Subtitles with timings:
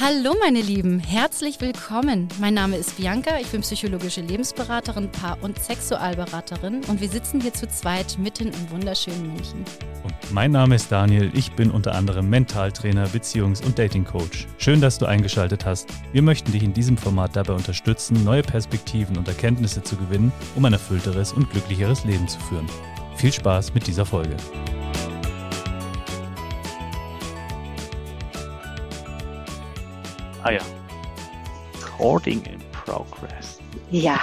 [0.00, 2.28] Hallo meine Lieben, herzlich willkommen.
[2.40, 7.54] Mein Name ist Bianca, ich bin psychologische Lebensberaterin, Paar- und Sexualberaterin und wir sitzen hier
[7.54, 9.64] zu zweit mitten im wunderschönen München.
[10.02, 14.48] Und mein Name ist Daniel, ich bin unter anderem Mentaltrainer, Beziehungs- und Datingcoach.
[14.58, 15.88] Schön, dass du eingeschaltet hast.
[16.12, 20.64] Wir möchten dich in diesem Format dabei unterstützen, neue Perspektiven und Erkenntnisse zu gewinnen, um
[20.64, 22.66] ein erfüllteres und glücklicheres Leben zu führen.
[23.16, 24.36] Viel Spaß mit dieser Folge.
[30.44, 30.60] Ah ja.
[31.82, 33.58] Recording in progress.
[33.90, 34.18] Ja,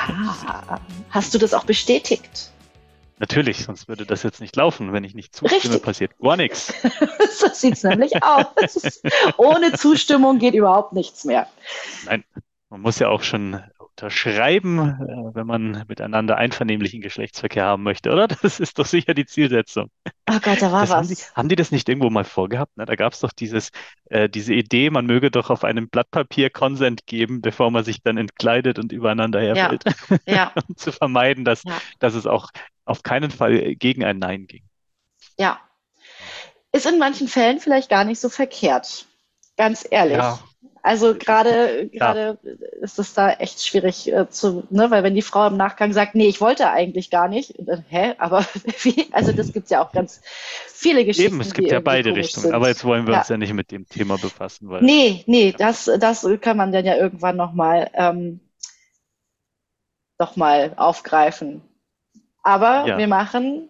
[1.10, 2.52] hast du das auch bestätigt?
[3.18, 4.94] Natürlich, sonst würde das jetzt nicht laufen.
[4.94, 5.82] Wenn ich nicht zustimme, Richtig.
[5.82, 6.72] passiert gar nichts.
[7.40, 9.02] so sieht's nämlich aus.
[9.38, 11.48] Ohne Zustimmung geht überhaupt nichts mehr.
[12.06, 12.24] Nein,
[12.70, 13.60] man muss ja auch schon
[13.98, 18.28] unterschreiben, äh, wenn man miteinander einvernehmlichen Geschlechtsverkehr haben möchte, oder?
[18.42, 19.90] Das ist doch sicher die Zielsetzung.
[20.28, 21.32] Oh Gott, da war Das haben die, was.
[21.36, 22.76] haben die das nicht irgendwo mal vorgehabt?
[22.78, 22.86] Ne?
[22.86, 23.72] Da gab es doch dieses,
[24.06, 28.02] äh, diese Idee, man möge doch auf einem Blatt Papier Consent geben, bevor man sich
[28.04, 29.84] dann entkleidet und übereinander Ja, herfällt,
[30.26, 32.50] ja, um zu vermeiden, dass, ja, dass es auch
[32.86, 34.64] auf keinen Fall gegen ein Nein ging.
[35.38, 35.60] ja.
[36.74, 39.06] Ist in manchen Fällen vielleicht gar nicht so verkehrt.
[39.58, 40.16] Ganz ehrlich.
[40.16, 40.40] Ja,
[40.84, 42.40] Also gerade, gerade
[42.82, 46.16] ist es da echt schwierig äh, zu, ne, weil wenn die Frau im Nachgang sagt,
[46.16, 48.42] nee, ich wollte eigentlich gar nicht, dann, hä, aber
[48.82, 49.08] wie?
[49.12, 50.22] Also das gibt's ja auch ganz
[50.68, 52.70] viele Eben, Geschichten, es die gibt ja beide Richtungen, aber sind.
[52.70, 53.16] jetzt wollen wir Ja.
[53.16, 56.72] uns ja nicht mit dem Thema befassen, weil Nee, nee, ja, das, das kann man
[56.74, 58.42] dann ja irgendwann nochmal ähm,
[60.20, 61.62] noch mal aufgreifen.
[62.44, 63.70] Aber ja, wir machen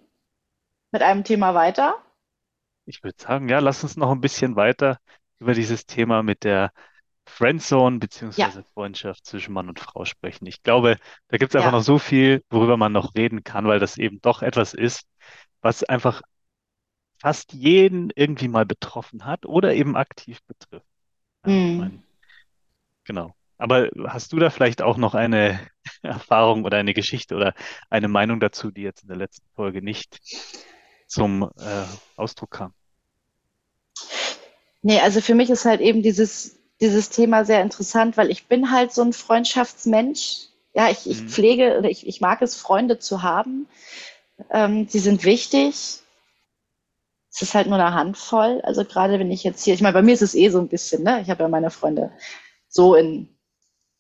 [0.92, 1.96] mit einem Thema weiter.
[2.86, 5.00] ich würde sagen, ja, lass uns noch ein bisschen weiter
[5.40, 6.72] über dieses Thema mit der
[7.32, 10.46] Friendzone Ja, beziehungsweise Freundschaft zwischen Mann und Frau sprechen.
[10.46, 10.98] Ich glaube,
[11.30, 13.98] da gibt es einfach ja, noch so viel, worüber man noch reden kann, weil das
[13.98, 15.08] eben doch etwas ist,
[15.62, 16.22] was einfach
[17.20, 20.86] fast jeden irgendwie mal betroffen hat oder eben aktiv betrifft.
[21.46, 21.78] Ja, ich hm.
[21.78, 22.04] meine,
[23.06, 23.36] genau.
[23.58, 25.60] Aber hast du da vielleicht auch noch eine
[26.02, 27.54] Erfahrung oder eine Geschichte oder
[27.90, 30.20] eine Meinung dazu, die jetzt in der letzten Folge nicht
[31.08, 31.86] zum äh,
[32.18, 32.74] Ausdruck kam?
[34.82, 38.72] Nee, also für mich ist halt eben dieses, dieses Thema sehr interessant, weil ich bin
[38.72, 40.48] halt so ein Freundschaftsmensch.
[40.74, 41.28] Ja, ich, ich Mhm.
[41.28, 43.68] pflege oder ich, ich mag es, Freunde zu haben.
[44.52, 46.02] Ähm, die sind wichtig.
[47.34, 48.62] Es ist halt nur eine Handvoll.
[48.64, 50.68] Also gerade wenn ich jetzt hier, ich meine, bei mir ist es eh so ein
[50.68, 51.22] bisschen, ne?
[51.22, 52.12] Ich habe ja meine Freunde
[52.68, 53.30] so in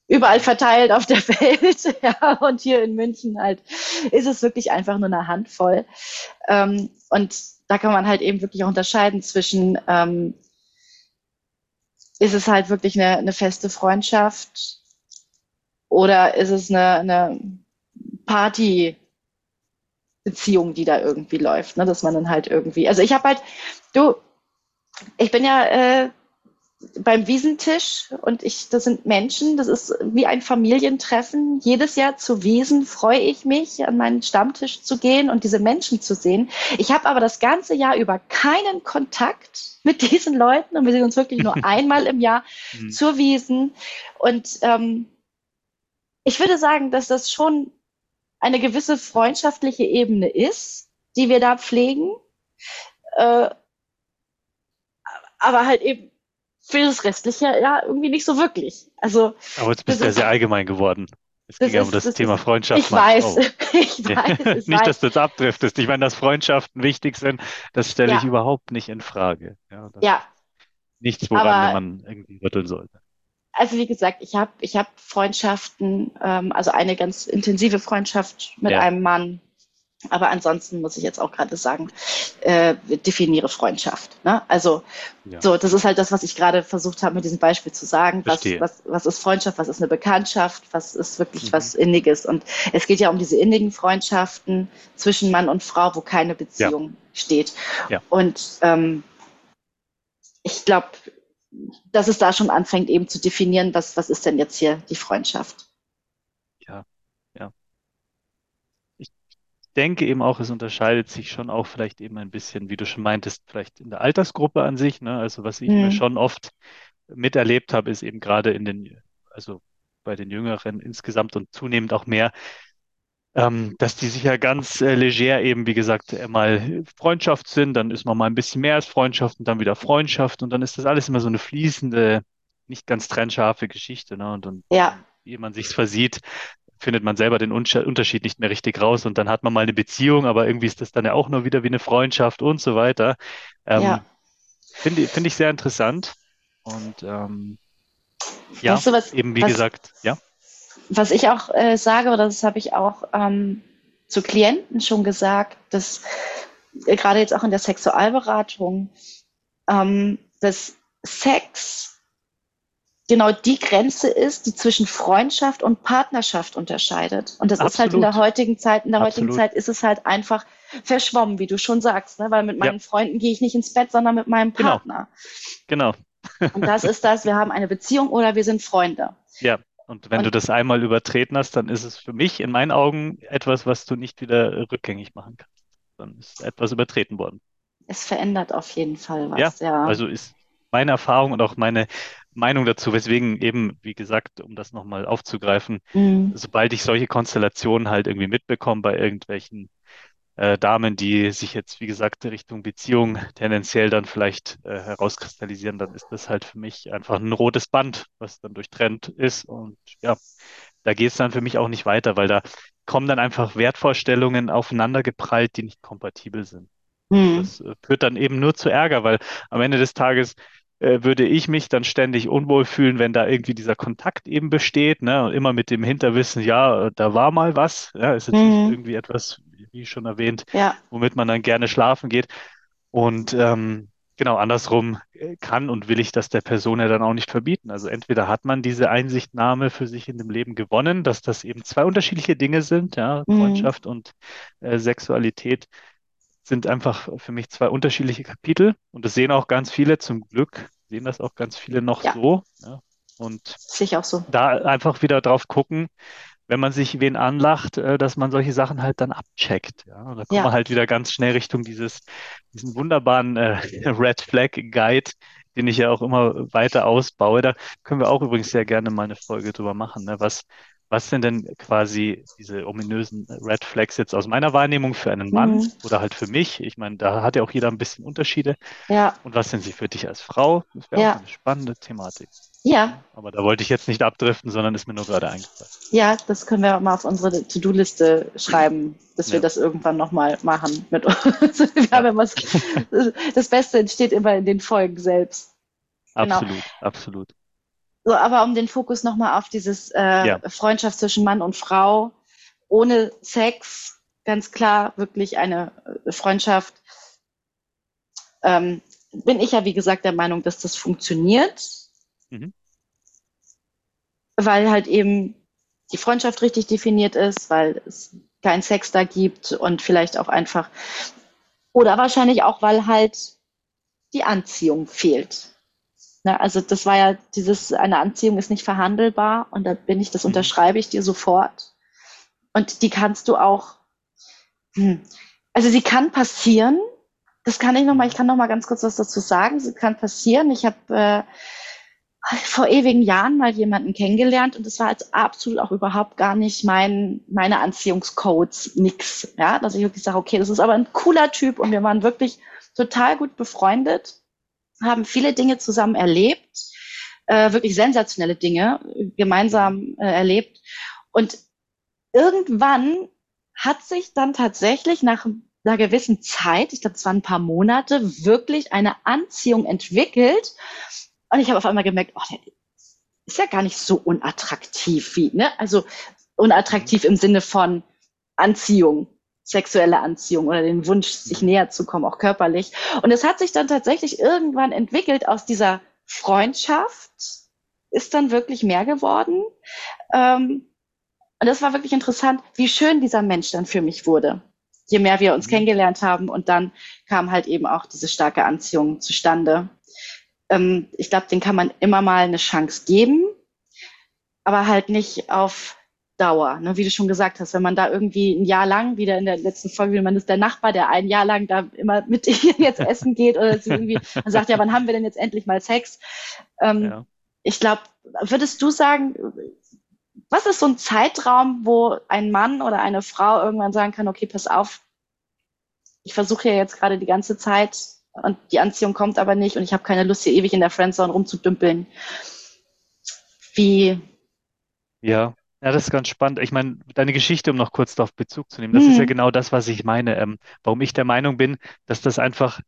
[0.08, 3.62] überall verteilt auf der Welt, ja, und hier in München halt
[4.12, 5.86] ist es wirklich einfach nur eine Handvoll.
[6.48, 7.36] Ähm, und
[7.68, 10.34] da kann man halt eben wirklich auch unterscheiden zwischen, ähm,
[12.21, 14.79] ist es halt wirklich eine, eine feste Freundschaft
[15.89, 17.39] oder ist es eine, eine
[18.27, 18.99] Partybeziehung,
[20.75, 21.85] die da irgendwie läuft, ne?
[21.85, 23.41] Dass man dann halt irgendwie, also ich habe halt,
[23.93, 24.13] du,
[25.17, 26.09] ich bin ja äh,
[27.00, 31.59] beim Wiesentisch und ich, das sind Menschen, das ist wie ein Familientreffen.
[31.64, 36.02] Jedes Jahr zu Wiesen freue ich mich, an meinen Stammtisch zu gehen und diese Menschen
[36.02, 36.50] zu sehen.
[36.78, 41.03] Ich habe aber das ganze Jahr über keinen Kontakt mit diesen Leuten und wir sehen
[41.03, 42.44] uns wirklich nur einmal im Jahr
[42.74, 42.92] Mhm.
[42.92, 43.74] zur Wiesen.
[44.19, 45.08] Und ähm,
[46.24, 47.72] ich würde sagen, dass das schon
[48.40, 52.12] eine gewisse freundschaftliche Ebene ist, die wir da pflegen,
[53.18, 53.50] äh,
[55.40, 56.10] aber halt eben
[56.71, 58.87] für das Restliche ja irgendwie nicht so wirklich.
[58.97, 61.07] Also Aber jetzt bist du ja sehr allgemein geworden.
[61.47, 63.45] Es das ging ja um das das Thema ist, Freundschaft ich weiß, Frau.
[63.73, 65.01] ich weiß, ich Nicht, dass weiß.
[65.01, 65.79] du jetzt abdriftest.
[65.79, 67.41] Ich meine, dass Freundschaften wichtig sind,
[67.73, 69.57] das stelle ich Ja, überhaupt nicht in Frage.
[69.71, 70.33] Ja, ja,
[70.99, 73.01] nichts, woran aber man irgendwie rütteln sollte.
[73.53, 78.73] also wie gesagt, ich habe ich hab Freundschaften, ähm, also eine ganz intensive Freundschaft mit
[78.73, 79.41] Ja, einem Mann,
[80.09, 81.89] aber ansonsten muss ich jetzt auch gerade sagen,
[82.41, 82.75] äh,
[83.06, 84.17] definiere Freundschaft.
[84.23, 84.41] Ne?
[84.50, 84.84] Also
[85.25, 87.85] ja, so, das ist halt das, was ich gerade versucht habe, mit diesem Beispiel zu
[87.85, 88.23] sagen.
[88.25, 91.51] Was, was, was ist Freundschaft, was ist eine Bekanntschaft, was ist wirklich Mhm.
[91.51, 92.25] was Inniges.
[92.25, 96.69] Und es geht ja um diese innigen Freundschaften zwischen Mann und Frau, wo keine Ja,
[96.69, 97.53] Beziehung steht.
[97.89, 99.03] ja, Und ähm,
[100.44, 100.88] ich glaube,
[101.91, 104.95] dass es da schon anfängt, eben zu definieren, was, was ist denn jetzt hier die
[104.95, 105.68] Freundschaft.
[106.68, 106.86] ja,
[107.38, 107.51] ja.
[108.98, 109.12] Ich
[109.75, 113.03] denke eben auch, es unterscheidet sich schon auch vielleicht eben ein bisschen, wie du schon
[113.03, 115.19] meintest, vielleicht in der Altersgruppe an sich, ne?
[115.19, 115.91] Also was ich mir Hm.
[115.91, 116.51] schon oft
[117.07, 118.97] miterlebt habe, ist eben gerade in den,
[119.31, 119.62] also
[120.03, 122.31] bei den Jüngeren insgesamt und zunehmend auch mehr,
[123.33, 127.74] ähm, dass die sich ja ganz äh, leger eben, wie gesagt, äh, mal Freundschaft sind,
[127.75, 130.62] dann ist man mal ein bisschen mehr als Freundschaft und dann wieder Freundschaft und dann
[130.62, 132.24] ist das alles immer so eine fließende,
[132.67, 134.33] nicht ganz trennscharfe Geschichte, ne?
[134.33, 136.19] Und, und Ja, wie man sich's versieht,
[136.81, 139.74] findet man selber den Unterschied nicht mehr richtig raus und dann hat man mal eine
[139.74, 142.75] Beziehung, aber irgendwie ist das dann ja auch nur wieder wie eine Freundschaft und so
[142.75, 143.16] weiter.
[143.66, 144.06] Ähm, ja,
[144.74, 146.16] finde, finde ich sehr interessant
[146.63, 147.57] und ähm,
[148.62, 150.18] ja, weißt du, was, eben wie was, gesagt, ja.
[150.89, 153.62] Was ich auch äh, sage, oder das habe ich auch ähm,
[154.07, 156.01] zu Klienten schon gesagt, dass
[156.86, 158.89] äh, gerade jetzt auch in der Sexualberatung,
[159.69, 162.00] ähm, dass Sex
[163.12, 167.36] genau die Grenze ist, die zwischen Freundschaft und Partnerschaft unterscheidet.
[167.40, 167.74] Und das Absolut.
[167.74, 169.31] ist halt in der heutigen Zeit, in der Absolut.
[169.31, 170.46] heutigen Zeit ist es halt einfach
[170.86, 172.31] verschwommen, wie du schon sagst, ne?
[172.31, 172.80] weil mit meinen ja.
[172.80, 174.69] Freunden gehe ich nicht ins Bett, sondern mit meinem genau.
[174.69, 175.10] Partner.
[175.68, 175.92] Genau.
[175.92, 176.54] genau.
[176.54, 179.13] und das ist das, wir haben eine Beziehung oder wir sind Freunde.
[179.42, 179.60] Ja.
[179.88, 182.72] Und wenn und, du das einmal übertreten hast, dann ist es für mich in meinen
[182.72, 185.66] Augen etwas, was du nicht wieder rückgängig machen kannst.
[185.98, 187.42] Dann ist etwas übertreten worden.
[187.88, 189.68] Es verändert auf jeden Fall was, ja.
[189.68, 189.84] ja.
[189.84, 190.34] Also ist
[190.71, 191.88] meine Erfahrung und auch meine
[192.33, 196.31] Meinung dazu, weswegen eben, wie gesagt, um das nochmal aufzugreifen, mhm.
[196.35, 199.69] sobald ich solche Konstellationen halt irgendwie mitbekomme bei irgendwelchen
[200.38, 205.94] äh, Damen, die sich jetzt, wie gesagt, Richtung Beziehung tendenziell dann vielleicht äh, herauskristallisieren, dann
[205.94, 209.45] ist das halt für mich einfach ein rotes Band, was dann durchtrennt ist.
[209.45, 210.15] Und ja,
[210.83, 212.41] da geht es dann für mich auch nicht weiter, weil da
[212.85, 216.69] kommen dann einfach Wertvorstellungen aufeinandergeprallt, die nicht kompatibel sind.
[217.09, 217.38] Mhm.
[217.38, 219.19] Das äh, führt dann eben nur zu Ärger, weil
[219.50, 220.35] am Ende des Tages
[220.81, 225.25] würde ich mich dann ständig unwohl fühlen, wenn da irgendwie dieser Kontakt eben besteht, ne?
[225.25, 228.72] Und immer mit dem Hinterwissen, ja, da war mal was, ja, ist jetzt mhm.
[228.72, 229.42] irgendwie etwas,
[229.72, 230.75] wie schon erwähnt, ja.
[230.89, 232.28] womit man dann gerne schlafen geht.
[232.89, 237.13] Und ähm, genau andersrum äh, kann und will ich das der Person ja dann auch
[237.13, 237.72] nicht verbieten.
[237.72, 241.63] Also entweder hat man diese Einsichtnahme für sich in dem Leben gewonnen, dass das eben
[241.63, 243.38] zwei unterschiedliche Dinge sind, ja, mhm.
[243.38, 244.12] Freundschaft und
[244.60, 245.68] äh, Sexualität
[246.43, 250.69] sind einfach für mich zwei unterschiedliche Kapitel und das sehen auch ganz viele zum Glück,
[250.89, 252.13] sehen das auch ganz viele noch ja.
[252.13, 252.43] so.
[252.59, 252.81] Ja.
[253.17, 254.25] Und Sich auch so.
[254.31, 255.88] da einfach wieder drauf gucken,
[256.47, 259.85] wenn man sich wen anlacht, äh, dass man solche Sachen halt dann abcheckt.
[259.88, 260.01] Ja.
[260.03, 260.43] Und da kommen ja.
[260.45, 262.01] wir halt wieder ganz schnell Richtung dieses,
[262.51, 263.59] diesen wunderbaren äh,
[263.89, 265.11] Red Flag Guide,
[265.55, 267.41] den ich ja auch immer weiter ausbaue.
[267.41, 267.53] Da
[267.83, 270.03] können wir auch übrigens sehr gerne mal eine Folge drüber machen.
[270.05, 270.19] Ne?
[270.19, 270.43] Was,
[270.91, 275.59] was sind denn quasi diese ominösen Red Flags jetzt aus meiner Wahrnehmung für einen Mann
[275.59, 275.71] mhm.
[275.85, 276.61] oder halt für mich?
[276.61, 278.57] Ich meine, da hat ja auch jeder ein bisschen Unterschiede.
[278.89, 279.15] Ja.
[279.23, 280.65] Und was sind sie für dich als Frau?
[280.73, 281.11] Das wäre ja.
[281.13, 282.27] auch eine spannende Thematik.
[282.63, 283.01] Ja.
[283.13, 285.71] Aber da wollte ich jetzt nicht abdriften, sondern ist mir nur gerade eingefallen.
[285.91, 289.33] Ja, das können wir mal auf unsere To-Do-Liste schreiben, dass ja.
[289.33, 291.59] wir das irgendwann nochmal machen mit uns.
[291.73, 292.35] wir haben was,
[293.33, 295.55] das Beste entsteht immer in den Folgen selbst.
[296.15, 296.35] Genau.
[296.35, 297.33] Absolut, absolut.
[298.03, 300.39] So, aber um den Fokus nochmal auf dieses äh, ja.
[300.50, 302.12] Freundschaft zwischen Mann und Frau
[302.68, 305.71] ohne Sex, ganz klar wirklich eine
[306.06, 306.74] äh, Freundschaft,
[308.44, 308.81] ähm,
[309.12, 311.69] bin ich ja wie gesagt der Meinung, dass das funktioniert,
[312.30, 312.53] mhm.
[314.38, 315.36] weil halt eben
[315.92, 320.69] die Freundschaft richtig definiert ist, weil es keinen Sex da gibt und vielleicht auch einfach
[321.74, 323.38] oder wahrscheinlich auch, weil halt
[324.13, 325.56] die Anziehung fehlt.
[326.23, 330.12] Ne, also das war ja dieses, eine Anziehung ist nicht verhandelbar und da bin ich,
[330.12, 330.29] das mhm.
[330.29, 331.73] unterschreibe ich dir sofort.
[332.53, 333.75] Und die kannst du auch,
[334.75, 335.01] hm,
[335.53, 336.79] also sie kann passieren,
[337.44, 340.51] das kann ich nochmal, ich kann nochmal ganz kurz was dazu sagen, sie kann passieren.
[340.51, 341.23] Ich habe äh,
[342.38, 346.63] vor ewigen Jahren mal jemanden kennengelernt und das war als absolut auch überhaupt gar nicht
[346.63, 349.33] mein, meine Anziehungscodes, nix.
[349.39, 352.03] Ja, dass ich wirklich sage, okay, das ist aber ein cooler Typ und wir waren
[352.03, 352.38] wirklich
[352.75, 354.20] total gut befreundet
[354.83, 356.72] haben viele Dinge zusammen erlebt,
[357.28, 358.79] äh, wirklich sensationelle Dinge
[359.17, 360.60] gemeinsam äh, erlebt.
[361.12, 361.38] Und
[362.13, 363.10] irgendwann
[363.55, 365.25] hat sich dann tatsächlich nach
[365.63, 370.55] einer gewissen Zeit, ich glaube, es waren ein paar Monate, wirklich eine Anziehung entwickelt.
[371.29, 372.39] Und ich habe auf einmal gemerkt, oh, der
[373.27, 375.58] ist ja gar nicht so unattraktiv wie, ne?
[375.60, 375.86] Also
[376.36, 377.84] unattraktiv im Sinne von
[378.36, 379.08] Anziehung
[379.43, 382.71] sexuelle Anziehung oder den Wunsch, sich näher zu kommen, auch körperlich.
[383.01, 387.12] Und es hat sich dann tatsächlich irgendwann entwickelt aus dieser Freundschaft,
[387.91, 389.43] ist dann wirklich mehr geworden.
[390.13, 390.67] Ähm,
[391.39, 394.41] und das war wirklich interessant, wie schön dieser Mensch dann für mich wurde.
[394.88, 395.51] Je mehr wir uns mhm.
[395.51, 396.71] kennengelernt haben und dann
[397.07, 399.69] kam halt eben auch diese starke Anziehung zustande.
[400.50, 403.25] Ähm, ich glaube, den kann man immer mal eine Chance geben,
[404.43, 405.77] aber halt nicht auf
[406.22, 406.60] Dauer.
[406.60, 406.78] Ne?
[406.78, 409.38] Wie du schon gesagt hast, wenn man da irgendwie ein Jahr lang, wieder in der
[409.38, 412.54] letzten Folge, wie man ist der Nachbar, der ein Jahr lang da immer mit dir
[412.60, 415.60] jetzt essen geht oder irgendwie, man sagt, ja, wann haben wir denn jetzt endlich mal
[415.62, 416.00] Sex?
[416.62, 417.06] Ähm, ja.
[417.42, 417.82] Ich glaube,
[418.22, 419.16] würdest du sagen,
[420.30, 424.28] was ist so ein Zeitraum, wo ein Mann oder eine Frau irgendwann sagen kann, okay,
[424.28, 424.82] pass auf,
[426.04, 427.80] ich versuche ja jetzt gerade die ganze Zeit
[428.12, 430.70] und die Anziehung kommt aber nicht und ich habe keine Lust, hier ewig in der
[430.70, 431.88] Friendzone rumzudümpeln.
[433.56, 434.00] Wie,
[435.01, 436.39] ja, ja, das ist ganz spannend.
[436.39, 439.06] Ich meine, deine Geschichte, um noch kurz darauf Bezug zu nehmen, das ist ja mhm.
[439.06, 440.18] genau das, was ich meine.
[440.18, 442.60] Ähm, warum ich der Meinung bin, dass das einfach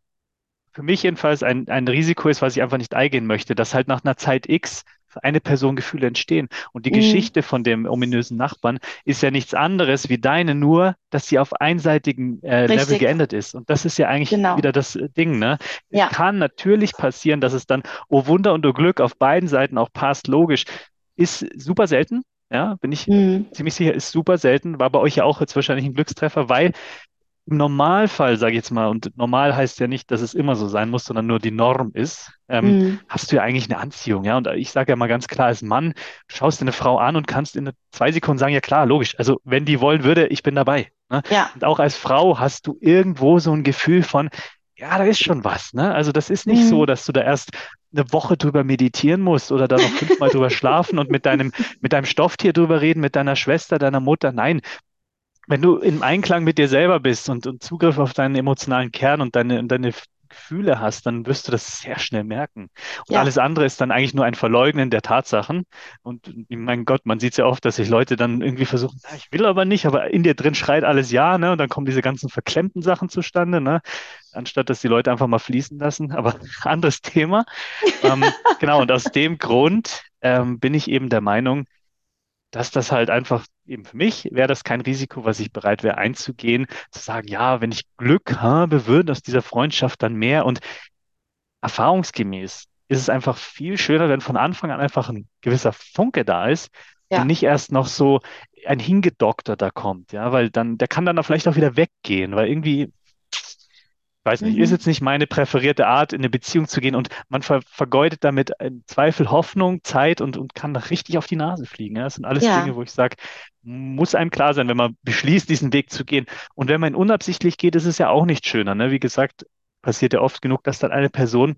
[0.73, 3.87] für mich jedenfalls ein, ein Risiko ist, was ich einfach nicht eingehen möchte, dass halt
[3.87, 6.49] nach einer Zeit X für eine Person Gefühle entstehen.
[6.73, 6.95] Und die Mhm.
[6.97, 11.53] Geschichte von dem ominösen Nachbarn ist ja nichts anderes wie deine, nur dass sie auf
[11.61, 13.55] einseitigen äh, Level geändert ist.
[13.55, 14.57] Und das ist ja eigentlich Genau.
[14.57, 15.59] wieder das äh, Ding, ne?
[15.89, 16.09] Es Ja.
[16.09, 19.91] kann natürlich passieren, dass es dann, oh Wunder und oh Glück, auf beiden Seiten auch
[19.93, 20.65] passt, logisch.
[21.15, 22.23] Ist super selten,
[22.53, 23.47] ja, bin ich Mhm.
[23.51, 26.73] ziemlich sicher, ist super selten, war bei euch ja auch jetzt wahrscheinlich ein Glückstreffer, weil
[27.45, 30.69] im Normalfall, sage ich jetzt mal, und normal heißt ja nicht, dass es immer so
[30.69, 32.99] sein muss, sondern nur die Norm ist, ähm, Mhm.
[33.09, 34.37] hast du ja eigentlich eine Anziehung, ja.
[34.37, 35.91] Und ich sage ja mal ganz klar als Mann,
[36.29, 39.19] du schaust dir eine Frau an und kannst in zwei Sekunden sagen, ja klar, logisch.
[39.19, 40.91] Also wenn die wollen würde, ich bin dabei.
[41.09, 41.21] Ne?
[41.29, 41.49] Ja.
[41.53, 44.29] Und auch als Frau hast du irgendwo so ein Gefühl von,
[44.77, 45.93] ja, da ist schon was, ne?
[45.93, 46.65] Also das ist nicht Mhm.
[46.65, 47.51] so, dass du da erst
[47.93, 51.93] eine Woche drüber meditieren musst oder da noch fünfmal drüber schlafen und mit deinem, mit
[51.93, 54.31] deinem Stofftier drüber reden, mit deiner Schwester, deiner Mutter.
[54.31, 54.61] Nein,
[55.47, 59.21] wenn du im Einklang mit dir selber bist und, und Zugriff auf deinen emotionalen Kern
[59.21, 59.93] und deine, und deine
[60.33, 62.69] Gefühle hast, dann wirst du das sehr schnell merken.
[63.07, 63.21] Und Ja.
[63.21, 65.63] alles andere ist dann eigentlich nur ein Verleugnen der Tatsachen.
[66.03, 69.15] Und mein Gott, man sieht es ja oft, dass sich Leute dann irgendwie versuchen, "Na,
[69.15, 71.51] ich will aber nicht, aber in dir drin schreit alles ja, ne?
[71.53, 73.81] Und dann kommen diese ganzen verklemmten Sachen zustande, ne?
[74.31, 76.11] Anstatt dass die Leute einfach mal fließen lassen.
[76.11, 77.45] Aber anderes Thema.
[78.01, 81.65] Ähm, genau, und aus dem Grund ähm, bin ich eben der Meinung,
[82.51, 85.97] dass das halt einfach eben für mich wäre das kein Risiko, was ich bereit wäre
[85.97, 90.59] einzugehen, zu sagen, ja, wenn ich Glück habe, würden aus dieser Freundschaft dann mehr und
[91.61, 96.47] erfahrungsgemäß ist es einfach viel schöner, wenn von Anfang an einfach ein gewisser Funke da
[96.47, 96.69] ist
[97.09, 97.21] Ja.
[97.21, 98.19] und nicht erst noch so
[98.65, 102.35] ein Hingedokter da kommt, ja, weil dann, der kann dann auch vielleicht auch wieder weggehen,
[102.35, 102.91] weil irgendwie,
[104.25, 104.61] weiß nicht, Mhm.
[104.61, 108.23] ist jetzt nicht meine präferierte Art, in eine Beziehung zu gehen und man ver vergeudet
[108.23, 111.95] damit im Zweifel Hoffnung, Zeit und, und kann da richtig auf die Nase fliegen.
[111.97, 112.03] Ja?
[112.05, 112.53] Das sind alles Ja.
[112.53, 113.17] Dinge, wo ich sage,
[113.63, 116.25] muss einem klar sein, wenn man beschließt, diesen Weg zu gehen.
[116.55, 118.75] Und wenn man unabsichtlich geht, ist es ja auch nicht schöner.
[118.75, 118.91] Ne?
[118.91, 119.45] Wie gesagt,
[119.81, 121.55] passiert ja oft genug, dass dann eine Person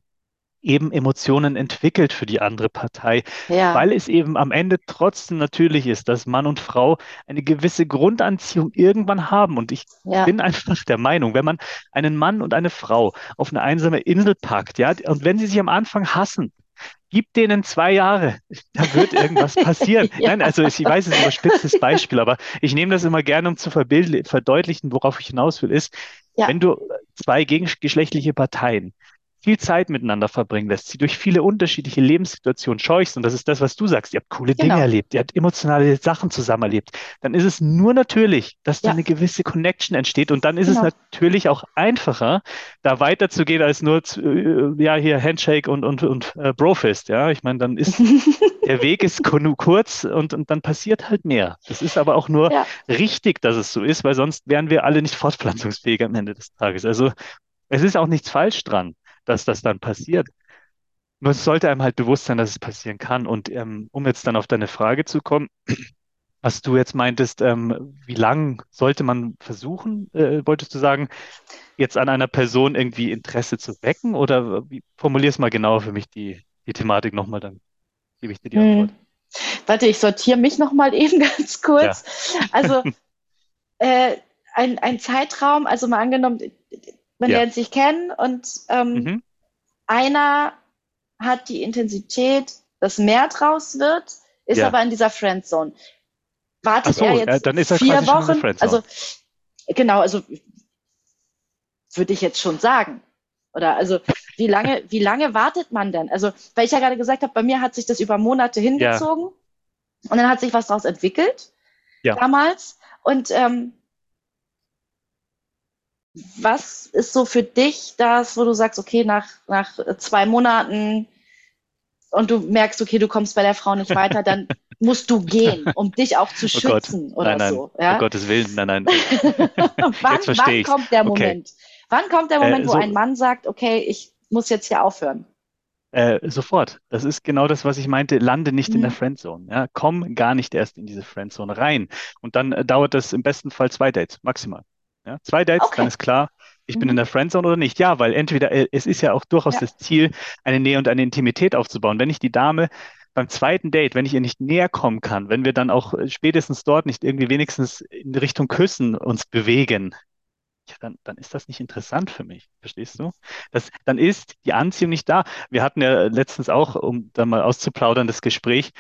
[0.65, 3.74] eben Emotionen entwickelt für die andere Partei, Ja.
[3.75, 8.72] weil es eben am Ende trotzdem natürlich ist, dass Mann und Frau eine gewisse Grundanziehung
[8.74, 9.57] irgendwann haben.
[9.57, 10.25] Und ich Ja.
[10.25, 11.57] bin einfach der Meinung, wenn man
[11.91, 15.60] einen Mann und eine Frau auf eine einsame Insel packt, ja, und wenn sie sich
[15.60, 16.51] am Anfang hassen,
[17.10, 18.39] gib denen zwei Jahre,
[18.74, 20.10] da wird irgendwas passieren.
[20.17, 20.29] Ja.
[20.31, 23.48] Nein, also ich weiß, es ist ein überspitztes Beispiel, aber ich nehme das immer gerne,
[23.48, 25.95] um zu verdeutlichen, worauf ich hinaus will, ist,
[26.36, 26.48] Ja.
[26.48, 26.75] wenn du
[27.15, 28.93] zwei gegengeschlechtliche Parteien
[29.44, 33.62] viel Zeit miteinander verbringen lässt, sie durch viele unterschiedliche Lebenssituationen scheuchst, und das ist das,
[33.62, 34.82] was du sagst, ihr habt coole Dinge Genau.
[34.82, 38.94] erlebt, ihr habt emotionale Sachen zusammen erlebt, dann ist es nur natürlich, dass da Ja.
[38.94, 40.89] eine gewisse Connection entsteht und dann ist es Genau.
[41.12, 42.42] natürlich auch einfacher,
[42.82, 47.30] da weiterzugehen als nur zu, äh, ja hier Handshake und und und äh, Brofist, ja,
[47.30, 48.00] ich meine, dann ist
[48.65, 51.58] der Weg ist kur- kurz und und dann passiert halt mehr.
[51.68, 52.65] Das ist aber auch nur Ja.
[52.89, 56.54] richtig, dass es so ist, weil sonst wären wir alle nicht fortpflanzungsfähig am Ende des
[56.56, 56.84] Tages.
[56.86, 57.12] Also
[57.70, 60.27] es ist auch nichts falsch dran, dass das dann passiert.
[61.20, 63.25] Nur es sollte einem halt bewusst sein, dass es passieren kann.
[63.27, 65.50] Und ähm, um jetzt dann auf deine Frage zu kommen,
[66.41, 71.10] was du jetzt meintest, ähm, wie lang sollte man versuchen, äh, wolltest du sagen,
[71.77, 74.13] jetzt an einer Person irgendwie Interesse zu wecken?
[74.13, 77.62] Oder wie, formulier es mal genauer für mich, die, die Thematik nochmal, dann
[78.22, 78.91] gebe ich dir die Antwort.
[78.91, 78.98] Hm.
[79.65, 82.38] Warte, ich sortiere mich noch mal eben ganz kurz.
[82.51, 82.84] Also
[83.79, 84.17] äh,
[84.53, 86.39] ein, ein Zeitraum, also mal angenommen,
[87.19, 87.38] man Ja.
[87.38, 89.24] lernt sich kennen und ähm, Mhm.
[89.88, 90.53] einer
[91.19, 94.03] hat die Intensität, dass mehr draus wird,
[94.45, 94.67] ist Ja.
[94.67, 95.74] aber in dieser Friendzone.
[96.62, 98.41] Wartet so, er ja, jetzt dann ist er vier Wochen?
[98.60, 98.81] Also
[99.67, 100.22] genau, also
[101.93, 103.01] würde ich jetzt schon sagen.
[103.53, 104.00] Oder also
[104.36, 106.10] wie lange, wie lange wartet man denn?
[106.12, 109.27] Also, weil ich ja gerade gesagt habe, bei mir hat sich das über Monate hingezogen
[110.10, 111.53] und dann hat sich was daraus entwickelt
[112.03, 112.15] Ja.
[112.15, 112.77] damals.
[113.03, 113.74] Und ähm,
[116.38, 121.07] was ist so für dich das, wo du sagst, okay, nach, nach zwei Monaten
[122.12, 125.69] und du merkst, okay, du kommst bei der Frau nicht weiter, dann musst du gehen,
[125.74, 126.91] um dich auch zu Oh Gott.
[126.91, 127.72] schützen oder Nein, nein, so.
[127.88, 127.98] um Ja?
[127.98, 128.89] Gottes Willen, nein, nein.
[130.01, 131.36] wann, wann kommt der Okay.
[131.36, 131.53] Moment?
[131.89, 134.84] Wann kommt der Äh, Moment, wo so- ein Mann sagt, okay, ich muss jetzt hier
[134.84, 135.25] aufhören?
[135.91, 136.79] Äh, sofort.
[136.89, 138.17] Das ist genau das, was ich meinte.
[138.17, 138.91] Lande nicht in der Mhm.
[138.91, 139.48] Friendzone.
[139.50, 141.88] Ja, komm gar nicht erst in diese Friendzone rein.
[142.22, 144.63] Und dann äh, dauert das im besten Fall zwei Dates, maximal.
[145.05, 145.75] Ja, zwei Dates, Okay.
[145.77, 146.29] dann ist klar,
[146.65, 146.91] ich bin Mhm.
[146.91, 147.77] in der Friendzone oder nicht.
[147.79, 149.62] Ja, weil entweder, äh, es ist ja auch durchaus Ja.
[149.62, 150.12] das Ziel,
[150.43, 152.00] eine Nähe und eine Intimität aufzubauen.
[152.00, 152.69] Wenn ich die Dame
[153.13, 156.09] beim zweiten Date, wenn ich ihr nicht näher kommen kann, wenn wir dann auch äh,
[156.09, 159.93] spätestens dort nicht irgendwie wenigstens in Richtung Küssen uns bewegen,
[160.69, 162.50] ja, dann, dann ist das nicht interessant für mich.
[162.62, 163.12] Verstehst du?
[163.51, 165.24] Das, dann ist die Anziehung nicht da.
[165.51, 168.71] Wir hatten ja letztens auch, um da mal auszuplaudern, das Gespräch,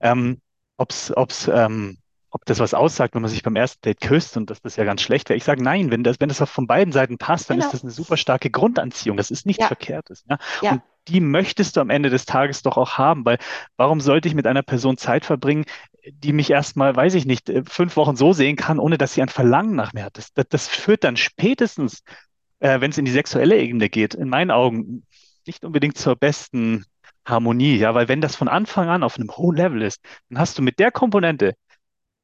[0.00, 0.40] ähm,
[0.78, 1.98] ob's, ob's, ähm,
[2.36, 4.84] ob das was aussagt, wenn man sich beim ersten Date küsst und dass das ja
[4.84, 5.38] ganz schlecht wäre.
[5.38, 7.66] Ich sage nein, wenn das, wenn das auch von beiden Seiten passt, dann Genau.
[7.66, 9.16] ist das eine super starke Grundanziehung.
[9.16, 9.68] Das ist nichts Ja.
[9.68, 10.22] Verkehrtes.
[10.28, 10.36] Ja?
[10.60, 10.72] Ja.
[10.72, 13.38] Und die möchtest du am Ende des Tages doch auch haben, weil
[13.78, 15.64] warum sollte ich mit einer Person Zeit verbringen,
[16.12, 19.22] die mich erstmal, weiß ich nicht, äh, fünf Wochen so sehen kann, ohne dass sie
[19.22, 20.18] ein Verlangen nach mir hat?
[20.18, 22.02] Das, das, das führt dann spätestens,
[22.60, 25.06] äh, wenn es in die sexuelle Ebene geht, in meinen Augen
[25.46, 26.84] nicht unbedingt zur besten
[27.24, 30.58] Harmonie, ja, weil wenn das von Anfang an auf einem hohen Level ist, dann hast
[30.58, 31.54] du mit der Komponente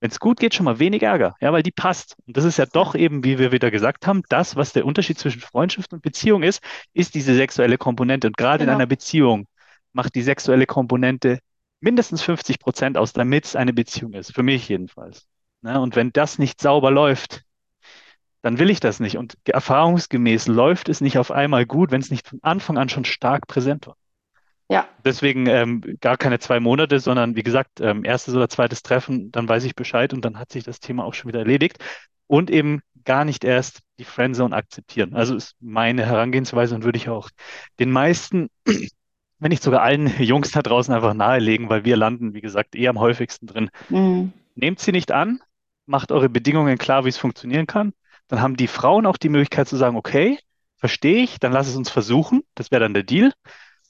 [0.02, 2.16] wenn es gut geht, schon mal wenig Ärger, ja, weil die passt.
[2.26, 5.16] Und das ist ja doch eben, wie wir wieder gesagt haben, das, was der Unterschied
[5.16, 6.60] zwischen Freundschaft und Beziehung ist,
[6.92, 8.26] ist diese sexuelle Komponente.
[8.26, 8.72] Und gerade genau.
[8.72, 9.46] in einer Beziehung
[9.92, 11.38] macht die sexuelle Komponente
[11.78, 14.34] mindestens 50 Prozent aus, damit es eine Beziehung ist.
[14.34, 15.28] Für mich jedenfalls.
[15.62, 17.44] Ja, und wenn das nicht sauber läuft,
[18.40, 19.18] dann will ich das nicht.
[19.18, 23.04] Und erfahrungsgemäß läuft es nicht auf einmal gut, wenn es nicht von Anfang an schon
[23.04, 23.96] stark präsent war.
[24.72, 24.88] Ja.
[25.04, 29.46] Deswegen ähm, gar keine zwei Monate, sondern wie gesagt, ähm, erstes oder zweites Treffen, dann
[29.46, 31.76] weiß ich Bescheid und dann hat sich das Thema auch schon wieder erledigt.
[32.26, 35.14] Und eben gar nicht erst die Friendzone akzeptieren.
[35.14, 37.28] Also ist meine Herangehensweise und würde ich auch
[37.80, 38.48] den meisten,
[39.38, 42.88] wenn nicht sogar allen Jungs da draußen einfach nahelegen, weil wir landen, wie gesagt, eher
[42.88, 43.68] am häufigsten drin.
[43.90, 44.32] Mhm.
[44.54, 45.40] Nehmt sie nicht an,
[45.84, 47.92] macht eure Bedingungen klar, wie es funktionieren kann.
[48.28, 50.38] Dann haben die Frauen auch die Möglichkeit zu sagen, okay,
[50.78, 52.42] verstehe ich, dann lass es uns versuchen.
[52.54, 53.32] Das wäre dann der Deal.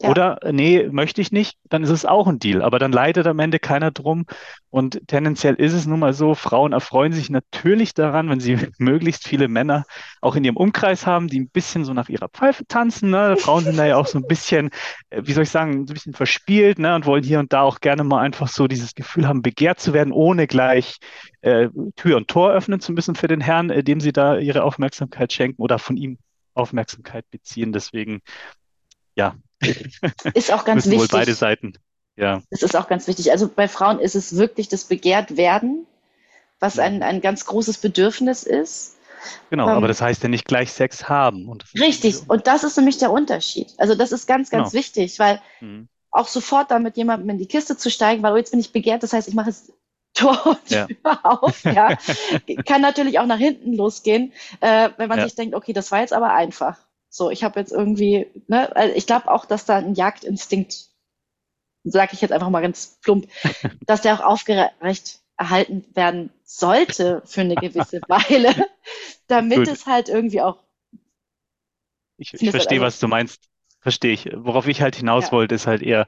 [0.03, 0.11] Ja.
[0.11, 2.61] Oder nee, möchte ich nicht, dann ist es auch ein Deal.
[2.63, 4.27] Aber dann leidet am Ende keiner drum.
[4.69, 9.29] Und tendenziell ist es nun mal so, Frauen erfreuen sich natürlich daran, wenn sie möglichst
[9.29, 9.85] viele Männer
[10.21, 13.11] auch in ihrem Umkreis haben, die ein bisschen so nach ihrer Pfeife tanzen.
[13.11, 13.37] Ne?
[13.39, 14.71] Frauen sind da ja auch so ein bisschen,
[15.11, 16.97] äh, wie soll ich sagen, so ein bisschen verspielt ne?
[16.97, 19.93] und wollen hier und da auch gerne mal einfach so dieses Gefühl haben, begehrt zu
[19.93, 20.99] werden, ohne gleich
[21.43, 24.65] äh, Tür und Tor öffnen zu müssen für den Herrn, äh, dem sie da ihre
[24.65, 26.19] Aufmerksamkeit schenken oder von ihm
[26.55, 27.73] Aufmerksamkeit beziehen.
[27.73, 28.21] Deswegen,
[29.15, 29.37] ja,
[30.35, 31.01] ist auch ganz wichtig.
[31.01, 31.75] Wohl beide Seiten.
[32.17, 32.43] Ja.
[32.51, 33.31] Es ist auch ganz wichtig.
[33.33, 35.87] Also bei Frauen ist es wirklich das Begehrtwerden,
[36.61, 38.97] was ein, ein ganz großes Bedürfnis ist.
[39.51, 41.49] Genau, ähm, aber das heißt ja nicht gleich Sex haben.
[41.49, 43.73] Und richtig, und das ist nämlich der Unterschied.
[43.79, 44.81] Also das ist ganz, ganz genau.
[44.81, 45.89] wichtig, weil mhm.
[46.11, 48.73] auch sofort da mit jemandem in die Kiste zu steigen, weil oh, jetzt bin ich
[48.73, 49.73] begehrt, das heißt, ich mache es
[50.15, 50.87] Tor ja.
[51.23, 51.97] auf, ja.
[52.67, 55.25] kann natürlich auch nach hinten losgehen, äh, wenn man ja.
[55.25, 56.77] sich denkt, okay, das war jetzt aber einfach.
[57.15, 60.89] So, ich habe jetzt irgendwie, ne, also ich glaube auch, dass da ein Jagdinstinkt,
[61.85, 63.29] sage ich jetzt einfach mal ganz plump,
[63.87, 68.55] dass der auch aufgerecht erhalten werden sollte für eine gewisse Weile,
[69.27, 69.69] damit Gut.
[69.69, 70.59] es halt irgendwie auch.
[72.17, 73.51] Ich, ich verstehe, also, was du meinst.
[73.81, 74.31] Verstehe ich.
[74.35, 75.33] Worauf ich halt hinaus ja.
[75.33, 76.07] wollte, ist halt eher,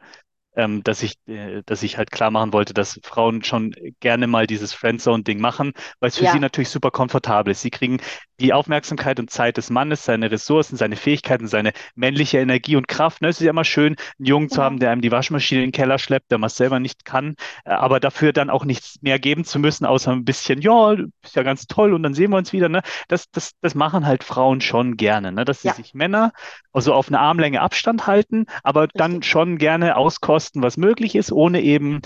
[0.57, 4.47] ähm, dass ich, äh, dass ich halt klar machen wollte, dass Frauen schon gerne mal
[4.47, 6.33] dieses Friendzone-Ding machen, weil es für ja.
[6.33, 7.63] sie natürlich super komfortabel ist.
[7.63, 8.01] Sie kriegen
[8.41, 13.23] die Aufmerksamkeit und Zeit des Mannes, seine Ressourcen, seine Fähigkeiten, seine männliche Energie und Kraft.
[13.23, 13.29] Ne?
[13.29, 15.73] Es ist ja immer schön, einen Jungen zu haben, der einem die Waschmaschine in den
[15.73, 19.45] Keller schleppt, der man selber nicht kann, äh, aber dafür dann auch nichts mehr geben
[19.45, 20.93] zu müssen, außer ein bisschen, ja,
[21.23, 22.69] ist ja ganz toll und dann sehen wir uns wieder.
[22.69, 22.83] Ne?
[23.09, 25.45] Das, das, das machen halt Frauen schon gerne, ne?
[25.45, 25.75] dass sie ja.
[25.75, 26.33] sich Männer
[26.75, 28.99] also auf eine Armlänge Abstand halten, aber Richtig.
[28.99, 32.01] dann schon gerne auskosten, was möglich ist, ohne eben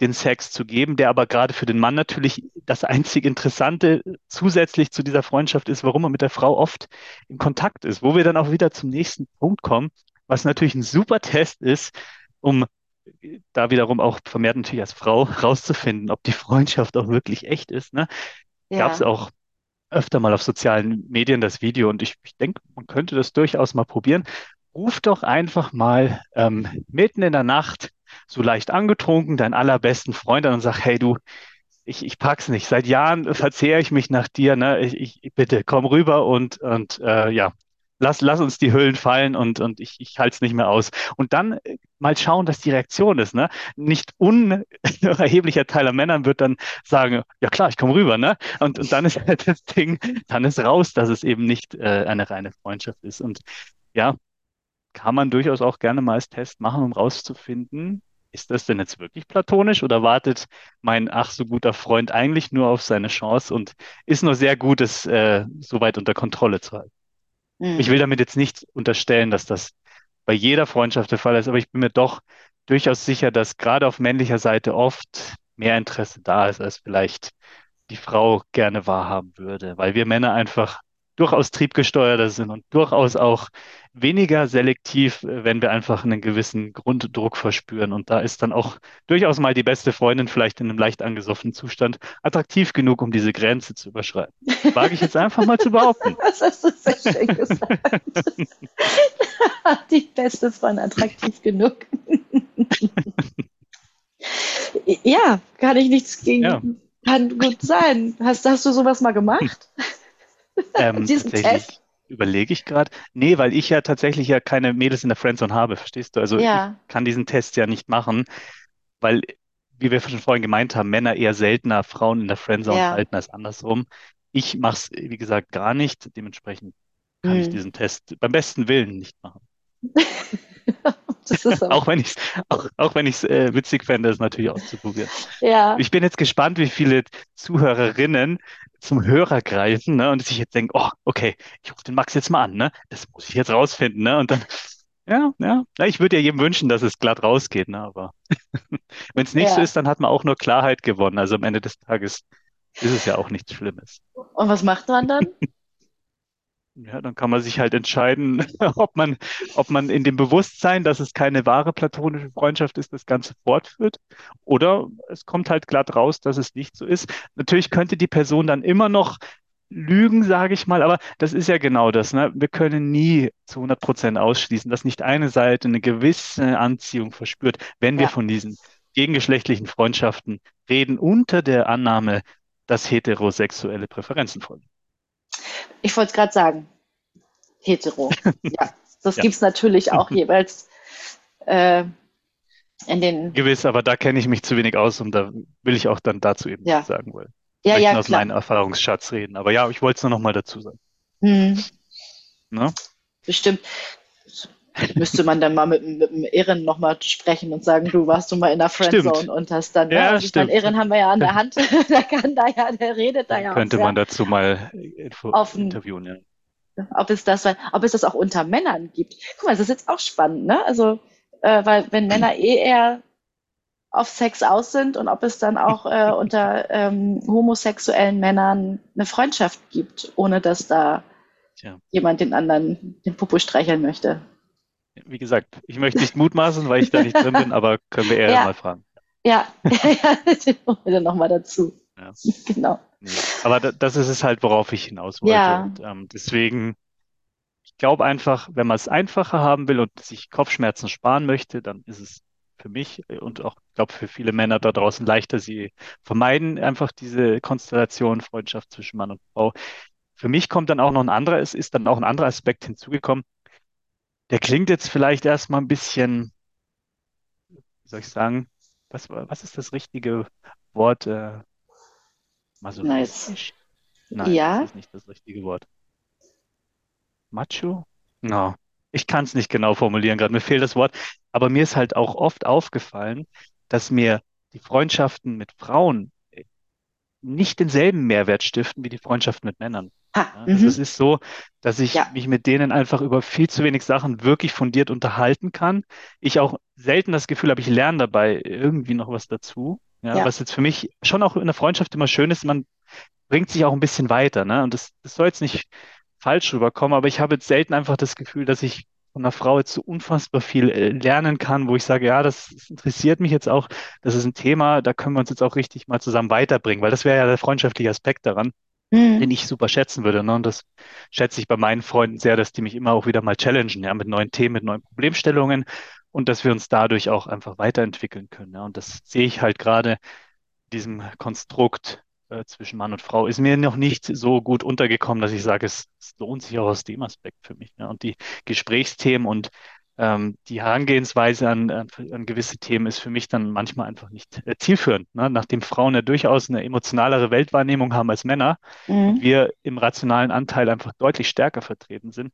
[0.00, 4.90] den Sex zu geben, der aber gerade für den Mann natürlich das einzig Interessante zusätzlich
[4.90, 6.88] zu dieser Freundschaft ist, warum er mit der Frau oft
[7.28, 9.90] in Kontakt ist, wo wir dann auch wieder zum nächsten Punkt kommen,
[10.26, 11.94] was natürlich ein super Test ist,
[12.40, 12.64] um
[13.52, 17.92] da wiederum auch vermehrt natürlich als Frau rauszufinden, ob die Freundschaft auch wirklich echt ist.
[17.94, 18.06] Ne?
[18.70, 18.78] Ja.
[18.78, 19.30] Gab es auch
[19.90, 23.74] öfter mal auf sozialen Medien das Video und ich, ich denke, man könnte das durchaus
[23.74, 24.24] mal probieren.
[24.74, 27.90] Ruf doch einfach mal ähm, mitten in der Nacht
[28.28, 31.16] so leicht angetrunken deinen allerbesten Freund an und sag, hey du,
[31.84, 32.66] ich, ich pack's nicht.
[32.66, 34.56] Seit Jahren verzehre ich mich nach dir.
[34.56, 34.80] Ne?
[34.80, 37.52] Ich, ich bitte komm rüber und und äh, ja,
[37.98, 40.90] lass lass uns die Hüllen fallen und und ich ich halte es nicht mehr aus.
[41.16, 43.34] Und dann äh, mal schauen, dass die Reaktion ist.
[43.34, 43.48] Ne?
[43.76, 48.18] Nicht unerheblicher Teil der Männern wird dann sagen, ja klar, ich komme rüber.
[48.18, 48.36] Ne?
[48.60, 52.04] Und und dann ist halt das Ding, dann ist raus, dass es eben nicht äh,
[52.06, 53.20] eine reine Freundschaft ist.
[53.22, 53.40] Und
[53.94, 54.14] ja,
[54.92, 58.98] kann man durchaus auch gerne mal als Test machen, um rauszufinden, ist das denn jetzt
[58.98, 60.46] wirklich platonisch oder wartet
[60.82, 63.72] mein ach so guter Freund eigentlich nur auf seine Chance und
[64.06, 66.92] ist nur sehr gut, es äh, so weit unter Kontrolle zu halten?
[67.58, 67.80] Mhm.
[67.80, 69.72] Ich will damit jetzt nicht unterstellen, dass das
[70.24, 72.20] bei jeder Freundschaft der Fall ist, aber ich bin mir doch
[72.66, 77.30] durchaus sicher, dass gerade auf männlicher Seite oft mehr Interesse da ist, als vielleicht
[77.90, 80.80] die Frau gerne wahrhaben würde, weil wir Männer einfach
[81.18, 83.48] durchaus triebgesteuerter sind und durchaus auch
[83.92, 87.92] weniger selektiv, wenn wir einfach einen gewissen Grunddruck verspüren.
[87.92, 88.78] Und da ist dann auch
[89.08, 93.32] durchaus mal die beste Freundin vielleicht in einem leicht angesoffenen Zustand attraktiv genug, um diese
[93.32, 94.32] Grenze zu überschreiten.
[94.74, 96.16] Wage ich jetzt einfach mal zu behaupten.
[96.28, 97.80] Das hast du sehr schön gesagt.
[99.90, 101.86] die beste Freundin attraktiv genug.
[105.02, 106.44] ja, kann ich nichts gegen.
[106.44, 106.62] Ja.
[107.04, 108.14] Kann gut sein.
[108.20, 109.68] Hast, hast du sowas mal gemacht?
[110.76, 111.82] Ähm, Diesen Test?
[112.08, 112.90] überlege ich gerade.
[113.14, 116.20] Nee, weil ich ja tatsächlich ja keine Mädels in der Friendzone habe, verstehst du?
[116.20, 118.24] Also Ja, ich kann diesen Test ja nicht machen,
[119.00, 119.22] weil,
[119.78, 122.90] wie wir schon vorhin gemeint haben, Männer eher seltener Frauen in der Friendzone ja.
[122.90, 123.86] halten als andersrum.
[124.32, 126.16] Ich mache es, wie gesagt, gar nicht.
[126.16, 126.74] Dementsprechend
[127.22, 127.50] kann ich Hm.
[127.50, 129.40] diesen Test beim besten Willen nicht machen.
[131.28, 132.16] Das ist aber, Auch wenn ich es
[132.48, 135.08] auch, auch wenn ich es äh, witzig fände, es natürlich auszuprobieren.
[135.40, 138.38] ja, Ich bin jetzt gespannt, wie viele Zuhörerinnen
[138.80, 142.30] zum Hörer greifen, ne, und sich jetzt denken, oh, okay, ich rufe den Max jetzt
[142.30, 142.70] mal an, ne?
[142.88, 144.18] Das muss ich jetzt rausfinden, ne?
[144.18, 144.44] Und dann,
[145.06, 147.80] ja, ja, ja, ich würde ja jedem wünschen, dass es glatt rausgeht, ne?
[147.80, 148.12] Aber
[149.14, 149.62] wenn es nicht so ja.
[149.62, 151.18] ist, dann hat man auch nur Klarheit gewonnen.
[151.18, 152.20] Also am Ende des Tages
[152.80, 153.98] ist es ja auch nichts Schlimmes.
[154.12, 155.26] Und was macht man dann?
[156.80, 158.44] Ja, dann kann man sich halt entscheiden,
[158.76, 159.16] ob man,
[159.56, 163.96] ob man in dem Bewusstsein, dass es keine wahre platonische Freundschaft ist, das Ganze fortführt.
[164.44, 167.12] Oder es kommt halt glatt raus, dass es nicht so ist.
[167.34, 169.18] Natürlich könnte die Person dann immer noch
[169.70, 172.30] lügen, sage ich mal, aber das ist ja genau das, ne?
[172.34, 177.58] Wir können nie zu 100 Prozent ausschließen, dass nicht eine Seite eine gewisse Anziehung verspürt,
[177.80, 178.56] wenn wir Ja, von diesen
[178.94, 182.22] gegengeschlechtlichen Freundschaften reden, unter der Annahme,
[182.66, 184.67] dass heterosexuelle Präferenzen folgen.
[185.82, 186.68] Ich wollte es gerade sagen.
[187.60, 188.10] Hetero.
[188.42, 189.22] Ja, das Ja.
[189.22, 190.68] gibt's natürlich auch jeweils
[191.46, 191.84] äh,
[192.86, 195.30] in den, Gewiss, aber da kenne ich mich zu wenig aus und da
[195.62, 197.12] will ich auch dann dazu eben ja, sagen,
[197.62, 198.20] ich ja, ja, aus klar.
[198.20, 199.36] meinem Erfahrungsschatz reden.
[199.36, 200.78] Aber ja, ich wollte es nur noch mal dazu sagen.
[201.20, 201.62] Hm,
[202.50, 202.72] Ne?
[203.26, 203.60] bestimmt
[204.94, 208.36] müsste man dann mal mit, mit dem Ehren nochmal sprechen und sagen, du warst du
[208.36, 208.90] mal in der Stimmt.
[208.90, 209.94] Friendzone und hast dann, ne?
[209.94, 210.50] Ja, meine, stimmt.
[210.50, 211.56] Ehren haben wir ja an der Hand,
[211.88, 215.30] der kann da ja, der redet da ja auch könnte sehr man dazu mal Info
[215.30, 216.22] offen, interviewen,
[216.76, 216.86] ja.
[216.94, 219.16] ob es das, ob es das auch unter Männern gibt.
[219.38, 220.64] Guck mal, das ist jetzt auch spannend, ne?
[220.66, 221.00] Also,
[221.42, 223.02] äh, weil wenn Männer eh eher
[223.90, 229.06] auf Sex aus sind und ob es dann auch äh, unter ähm, homosexuellen Männern eine
[229.06, 231.02] Freundschaft gibt, ohne dass da
[231.56, 234.20] Tja, jemand den anderen den Popo streicheln möchte.
[235.06, 238.18] Wie gesagt, ich möchte nicht mutmaßen, weil ich da nicht drin bin, aber können wir
[238.18, 238.84] eher Ja, mal fragen.
[239.24, 240.18] ja, ja,
[240.66, 241.72] holen wir dann nochmal dazu.
[241.98, 242.14] Ja.
[242.46, 242.78] Genau.
[243.00, 243.24] Nee.
[243.42, 245.54] Aber da, das ist es halt, worauf ich hinaus wollte.
[245.54, 246.76] Ja, Und ähm, deswegen,
[247.64, 251.82] ich glaube einfach, wenn man es einfacher haben will und sich Kopfschmerzen sparen möchte, dann
[251.86, 252.22] ist es
[252.58, 255.38] für mich und auch, ich glaube, für viele Männer da draußen leichter.
[255.38, 255.72] Sie
[256.04, 259.52] vermeiden einfach diese Konstellation, Freundschaft zwischen Mann und Frau.
[260.16, 262.64] Für mich kommt dann auch noch ein anderer, es ist dann auch ein anderer Aspekt
[262.66, 263.24] hinzugekommen.
[264.30, 266.32] Der klingt jetzt vielleicht erstmal ein bisschen,
[267.84, 268.48] wie soll ich sagen,
[268.90, 270.26] was, was ist das richtige
[270.72, 271.06] Wort?
[271.06, 271.40] Äh,
[272.82, 273.30] nice.
[273.30, 273.52] masochistisch?
[274.10, 275.66] Nein, das Ja, ist nicht das richtige Wort.
[277.30, 277.84] Macho?
[278.22, 278.54] No.
[278.92, 280.94] Ich kann es nicht genau formulieren gerade, mir fehlt das Wort.
[281.32, 283.26] Aber mir ist halt auch oft aufgefallen,
[283.68, 286.44] dass mir die Freundschaften mit Frauen äh,
[287.22, 289.92] nicht denselben Mehrwert stiften wie die Freundschaften mit Männern.
[290.14, 290.78] Ha, Ja, also es mhm.
[290.78, 291.18] ist so,
[291.60, 295.52] dass ich Ja, mich mit denen einfach über viel zu wenig Sachen wirklich fundiert unterhalten
[295.52, 295.84] kann.
[296.20, 299.80] Ich auch selten das Gefühl habe, ich lerne dabei irgendwie noch was dazu.
[300.02, 302.66] Ja, ja, was jetzt für mich schon auch in der Freundschaft immer schön ist, man
[303.28, 304.62] bringt sich auch ein bisschen weiter, ne?
[304.62, 305.68] Und das, das soll jetzt nicht
[306.18, 309.58] falsch rüberkommen, aber ich habe jetzt selten einfach das Gefühl, dass ich von einer Frau
[309.58, 313.30] jetzt so unfassbar viel äh, lernen kann, wo ich sage, ja, das, das interessiert mich
[313.30, 313.68] jetzt auch,
[314.02, 316.90] das ist ein Thema, da können wir uns jetzt auch richtig mal zusammen weiterbringen, weil
[316.90, 318.52] das wäre ja der freundschaftliche Aspekt daran,
[318.90, 319.30] den mhm.
[319.30, 320.34] ich super schätzen würde, ne?
[320.34, 320.62] Und das
[321.10, 323.94] schätze ich bei meinen Freunden sehr, dass die mich immer auch wieder mal challengen, ja,
[323.94, 325.64] mit neuen Themen, mit neuen Problemstellungen
[326.10, 328.64] und dass wir uns dadurch auch einfach weiterentwickeln können, ja.
[328.64, 329.98] Und das sehe ich halt gerade
[330.72, 335.32] diesem Konstrukt äh, zwischen Mann und Frau ist mir noch nicht so gut untergekommen, dass
[335.32, 337.70] ich sage, es, es lohnt sich auch aus dem Aspekt für mich.
[337.76, 337.88] Ne?
[337.88, 339.48] Und die Gesprächsthemen und
[339.98, 344.54] ähm, die Herangehensweise an, an, gewisse Themen ist für mich dann manchmal einfach nicht äh,
[344.58, 345.08] zielführend.
[345.14, 345.28] Ne?
[345.30, 348.58] Nachdem Frauen ja durchaus eine emotionalere Weltwahrnehmung haben als Männer
[349.04, 349.22] und Mhm.
[349.22, 352.32] wir im rationalen Anteil einfach deutlich stärker vertreten sind,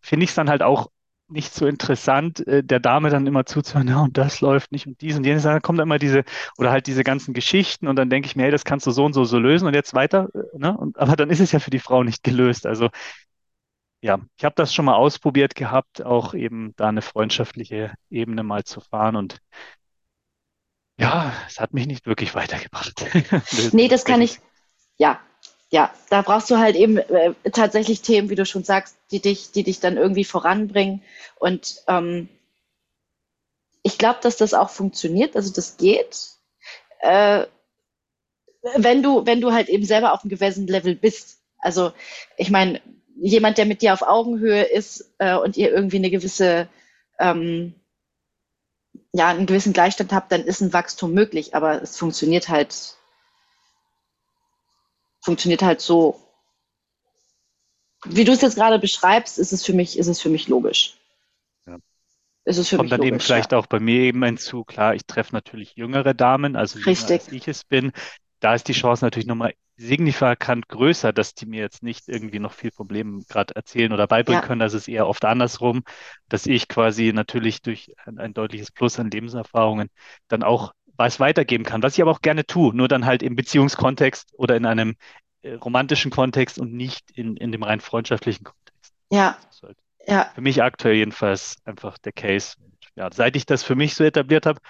[0.00, 0.90] finde ich es dann halt auch
[1.28, 5.00] nicht so interessant, äh, der Dame dann immer zuzuhören, ja, und das läuft nicht und
[5.00, 5.42] dies und jenes.
[5.44, 6.22] Dann kommt immer diese,
[6.58, 9.04] oder halt diese ganzen Geschichten und dann denke ich mir, hey, das kannst du so
[9.06, 10.76] und so so lösen und jetzt weiter, äh, ne?
[10.76, 12.66] Und, aber dann ist es ja für die Frau nicht gelöst.
[12.66, 12.90] Also
[14.04, 18.62] ja, ich habe das schon mal ausprobiert gehabt, auch eben da eine freundschaftliche Ebene mal
[18.62, 19.38] zu fahren und
[20.98, 23.02] ja, es hat mich nicht wirklich weitergebracht.
[23.72, 24.40] Nee, das kann ich,
[24.98, 25.20] ja,
[25.70, 29.52] ja, da brauchst du halt eben äh, tatsächlich Themen, wie du schon sagst, die dich,
[29.52, 31.02] die dich dann irgendwie voranbringen.
[31.36, 32.28] Und ähm,
[33.82, 36.28] ich glaube, dass das auch funktioniert, also das geht,
[37.00, 37.46] äh,
[38.76, 41.38] wenn du, wenn du halt eben selber auf einem gewissen Level bist.
[41.58, 41.92] Also
[42.36, 42.82] ich meine,
[43.16, 46.68] jemand, der mit dir auf Augenhöhe ist äh, und ihr irgendwie eine gewisse,
[47.18, 47.74] ähm,
[49.12, 52.96] ja, einen gewissen Gleichstand habt, dann ist ein Wachstum möglich, aber es funktioniert halt,
[55.20, 56.20] funktioniert halt so
[58.04, 60.98] wie du es jetzt gerade beschreibst, ist es für mich, ist es für mich logisch.
[61.66, 61.78] Ja.
[62.44, 63.58] Ist es für Kommt mich dann logisch, eben vielleicht ja.
[63.58, 67.22] auch bei mir eben hinzu, klar, ich treffe natürlich jüngere Damen, also jünger Richtig.
[67.22, 67.92] als ich es bin.
[68.40, 72.52] Da ist die Chance natürlich nochmal signifikant größer, dass die mir jetzt nicht irgendwie noch
[72.52, 74.46] viel Leben gerade erzählen oder beibringen Ja.
[74.46, 74.60] können.
[74.60, 75.82] Das ist eher oft andersrum,
[76.28, 79.88] dass ich quasi natürlich durch ein, ein deutliches Plus an Lebenserfahrungen
[80.28, 83.34] dann auch was weitergeben kann, was ich aber auch gerne tue, nur dann halt im
[83.34, 84.94] Beziehungskontext oder in einem
[85.42, 88.94] äh, romantischen Kontext und nicht in, in dem rein freundschaftlichen Kontext.
[89.10, 92.56] Ja, halt ja, für mich aktuell jedenfalls einfach der Case.
[92.60, 94.60] Und ja, seit ich das für mich so etabliert habe,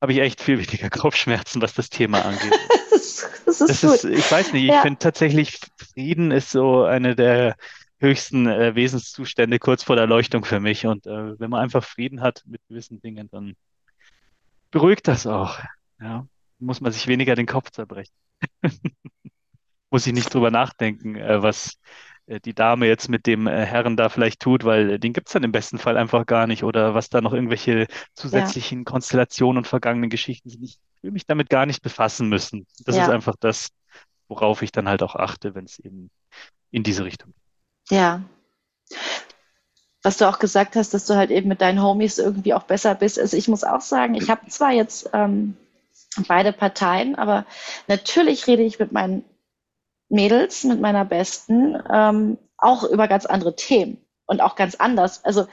[0.00, 2.54] habe ich echt viel weniger Kopfschmerzen, was das Thema angeht.
[3.46, 4.04] das ist, das ist Das gut.
[4.04, 4.82] ist, ich weiß nicht, ich Ja.
[4.82, 7.56] finde tatsächlich, Frieden ist so eine der
[8.00, 10.86] höchsten äh, Wesenszustände kurz vor der Erleuchtung für mich.
[10.86, 13.54] Und äh, wenn man einfach Frieden hat mit gewissen Dingen, dann
[14.70, 15.58] beruhigt das auch.
[16.00, 16.26] Ja,
[16.58, 18.12] muss man sich weniger den Kopf zerbrechen.
[19.90, 21.78] Muss ich nicht drüber nachdenken, äh, was
[22.26, 25.42] die Dame jetzt mit dem äh, Herrn da vielleicht tut, weil äh, den gibt's dann
[25.42, 30.10] im besten Fall einfach gar nicht oder was da noch irgendwelche zusätzlichen Konstellationen und vergangenen
[30.10, 30.62] Geschichten sind.
[30.64, 32.66] Ich will mich damit gar nicht befassen müssen.
[32.84, 33.12] Das ist Ja.
[33.12, 33.68] einfach das,
[34.28, 36.10] worauf ich dann halt auch achte, wenn es eben
[36.70, 37.32] in diese Richtung
[37.88, 37.98] geht.
[37.98, 38.22] Ja.
[40.04, 42.94] Was du auch gesagt hast, dass du halt eben mit deinen Homies irgendwie auch besser
[42.94, 43.18] bist.
[43.20, 45.56] Also ich muss auch sagen, ich habe zwar jetzt ähm,
[46.26, 47.46] beide Parteien, aber
[47.88, 49.24] natürlich rede ich mit meinen
[50.12, 55.24] Mädels, mit meiner Besten, ähm, auch über ganz andere Themen und auch ganz anders.
[55.24, 55.46] Also